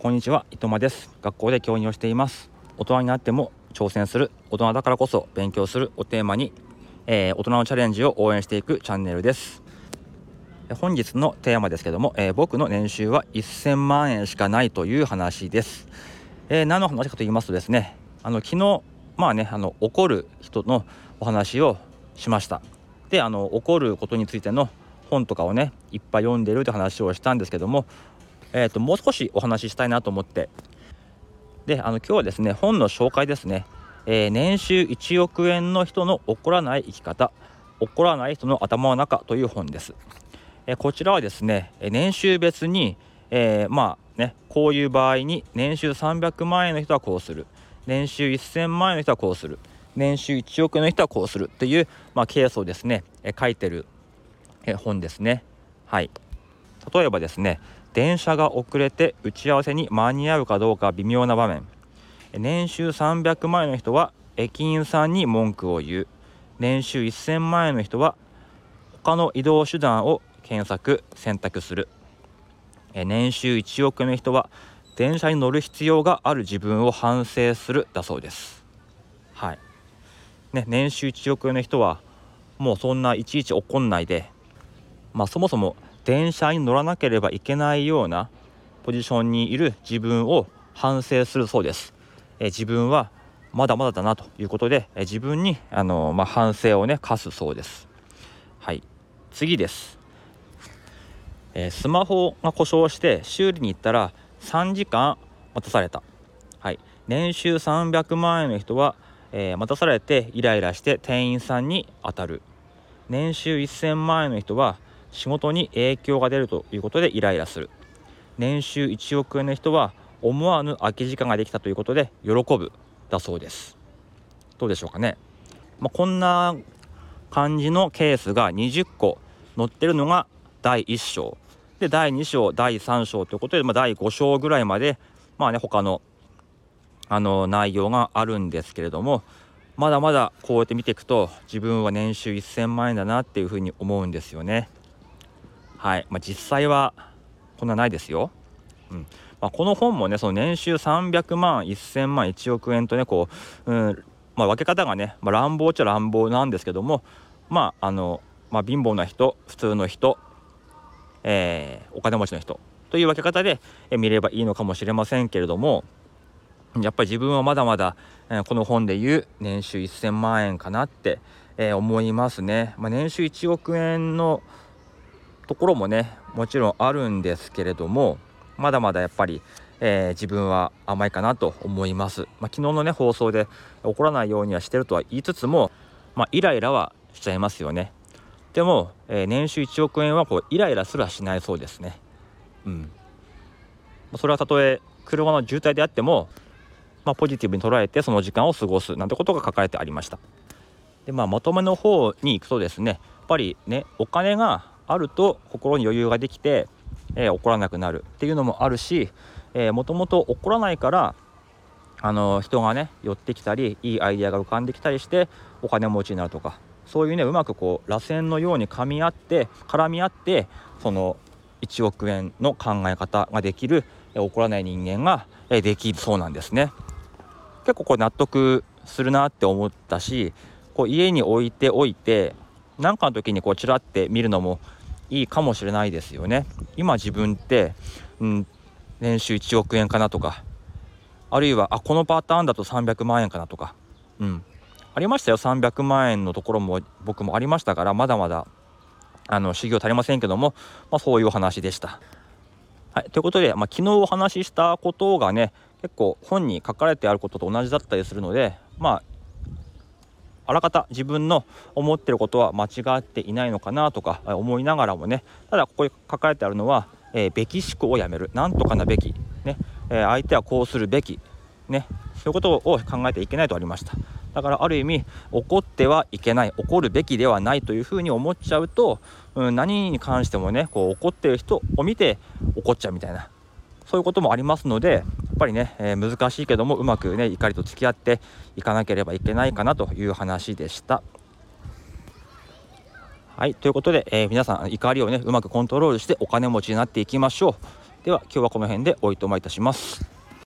[0.00, 1.10] こんにちは、伊藤間です。
[1.22, 2.52] 学校で教員をしています。
[2.76, 6.52] 大人になっても挑戦する、大人だからこそ勉強するをテーマに、
[7.08, 9.60] えー、大人のチャレンジを応援していくチャンネルです。
[10.80, 15.88] 本日のテーマですけども、えー、僕の年収は1000万円しかないという話です。
[16.48, 18.82] えー、何の話かと言いますとですね、あの昨日
[19.16, 20.84] まあねあの怒る人の
[21.18, 21.76] お話を
[22.14, 22.62] しました。
[23.10, 24.68] で、あの怒ることについての
[25.10, 27.84] 本とかをねいっぱい読んでるって話をしたんですけども
[28.52, 30.48] えーと、もう少しお話ししたいなと思って。
[31.66, 33.66] であの今日はですね本の紹介ですね、
[34.06, 37.30] えー、年収1億円の人の怒らない生き方
[37.78, 39.94] 怒らない人の頭の中という本です、
[40.66, 42.96] えー、こちらはですね年収別に、
[43.30, 47.46] えー、まあねこういう場合に年収300万円の人はこうする。
[47.88, 49.58] 年収1000万円の人はこうする。
[49.96, 53.86] 年収1億円の人はこうするっていう、まあ、ケースをですね、え書いてる、
[54.64, 55.42] え本ですね。
[55.86, 56.10] はい。
[56.92, 57.60] 例えばですね
[57.94, 61.66] 電車が遅れて打ち合わせに間に合うかどうか微妙な場面。
[62.32, 66.06] 年収300万円の人は駅員さんに文句を言う。
[66.58, 68.14] 年収1000万円の人は
[69.02, 71.88] 他の移動手段を検索選択する。
[72.94, 74.50] 年収1億円の人は
[74.96, 77.88] 電車に乗る必要がある自分を反省する。
[77.92, 78.64] だそうです。
[79.32, 79.58] はい。
[80.52, 82.00] ね年収1億円の人は
[82.58, 84.30] もうそんないちいち怒んないで
[85.12, 85.76] まあそもそも
[86.08, 88.30] 電車に乗らなければいけないような
[88.82, 91.92] ポジションにいる自分を反省するそうです。
[92.40, 93.10] え自分は
[93.52, 97.88] まだまだだなということで、え自分にあの、まあ、反省をね課すそうです。
[98.58, 98.82] はい
[99.32, 99.98] 次です、
[101.52, 105.18] えスマホが故障して修理に行ったら3時間
[105.54, 106.02] 待たされた。
[106.58, 108.94] はい、年収300万円の人は、
[109.30, 112.40] えー、待たされてイライラして店員さんに当たる。
[113.10, 114.78] 年収1000万円の人は
[115.12, 117.70] 仕事に影響が出るということでイライラする。
[118.38, 119.92] 年収1億円の人は
[120.22, 122.72] 思わぬ空き時間ができたということで喜ぶ
[123.10, 123.76] だそうです。
[124.58, 125.16] どうでしょうかね、
[125.80, 126.56] まあ、こんな
[127.30, 129.18] 感じのケースが20個
[129.56, 130.26] 載ってるのが
[130.62, 131.36] 第1章。
[131.78, 134.98] で第2章第3章ということで、まあ、第5章ぐらいまで
[135.36, 136.02] まあね他の
[137.08, 139.22] あの内容があるんですけれども
[139.76, 144.68] まだまだこうやって見ていくと自分は年収1000万円だなっていうふうに思うんですよね。
[145.78, 146.92] はいまあ、実際は
[147.56, 148.30] こんなないですよ。
[148.90, 149.06] うん
[149.40, 153.28] まあ、この本もねその年収300万1000万1億円とねこ
[153.66, 157.04] う、うんまあ、分け方がね、まあ、乱暴っちゃ乱暴なんですけども
[157.48, 160.18] まああの、まあ、貧乏な人普通の人、
[161.22, 162.58] えー、お金持ちの人
[162.90, 163.60] という分け方で
[163.90, 165.84] 見ればいいのかもしれませんけれども
[166.80, 167.96] やっぱり自分はまだまだ、
[168.30, 171.20] えー、この本でいう年収1000万円かなって、
[171.56, 172.74] えー、思いますね。
[172.78, 174.42] まあ、年収1億円の
[175.48, 178.18] ところもねもちろんあるんですけれども
[178.58, 179.40] まだまだやっぱり、
[179.80, 183.48] えー、自分は甘いかなと思います、まあ、昨日のね放送で
[183.82, 185.70] 怒らないようにはしてるとは言いつつも、
[186.14, 187.92] まあ、イライラはしちゃいますよね。
[188.52, 191.98] でも、えー、年収1億円はこうイライラすらしないそうですね。
[192.66, 192.90] うん。
[194.16, 196.28] それはたとえ車の渋滞であっても、
[197.04, 200.18] まあ、ポジティブに捉えてその時間を過ごすなんてことが書かれてありました。
[201.06, 206.66] でまあまとめの方に行くとですねやっぱりねお金があると心に余裕ができて、
[207.14, 209.10] えー、怒らなくなるっていうのもあるし、
[209.72, 211.14] もともと怒らないから
[212.00, 215.28] あの人がね寄ってきたりいいアイデアが浮かんできたりして
[215.62, 220.46] お金持ちになるとかそういうねうまくこう螺旋のように噛み合って絡み合って
[220.80, 221.16] その
[221.62, 223.84] 1億円の考え方ができる
[224.14, 226.72] 怒らない人間ができるそうなんですね。
[227.64, 230.32] 結構これ納得するなって思ったし
[230.72, 232.34] こう家に置いておいて
[232.78, 234.60] 何かの時にこうちらって見るのも
[235.10, 236.46] いいかもしれないですよね。
[236.76, 237.74] 今自分って、
[238.20, 238.46] うん、
[239.00, 240.42] 年収1億円かなとか
[241.30, 243.74] あるいはあこのパターンだと300万円かなとか、
[244.18, 244.42] うん、
[244.94, 248.46] ありましたよ300万円のところも僕もありましたからまだまだ
[249.28, 250.54] あの修行足りませんけども、
[250.90, 252.00] まあ、そういうお話でした。
[252.94, 255.52] はい、ということで、まあ、昨日お話ししたことがね
[255.82, 259.02] 結構本に書かれてあることと同じだったりするのでまあ
[260.48, 268.30] あらかた自分の思ってることは間違っていないのかなとか思いながらもねただここに書かれてあるのは、えー、べき思考をやめる。
[268.32, 269.14] なんとかなべき、
[269.44, 269.58] ね。
[269.90, 271.20] えー、相手はこうするべき、
[271.68, 273.92] ね、そういうことを考えていけないとありました。
[274.34, 276.52] だからある意味怒ってはいけない。
[276.56, 279.00] 怒るべきではないというふうに思っちゃうと、
[279.34, 282.16] うん、何に関してもねこう怒ってる人を見て
[282.56, 283.28] 怒っちゃうみたいな。
[283.84, 285.02] そういうこともありますので
[285.38, 288.20] ぱりね、えー、難しいけどもうまくね怒りと付き合って
[288.56, 291.02] いかなければいけないかなという話でした。
[293.36, 298.04] はいということで、えー、皆さん怒りをねうまくコントロールしてお金持ちになっていきましょう。
[298.04, 300.17] では今日はこの辺でおいとまいたします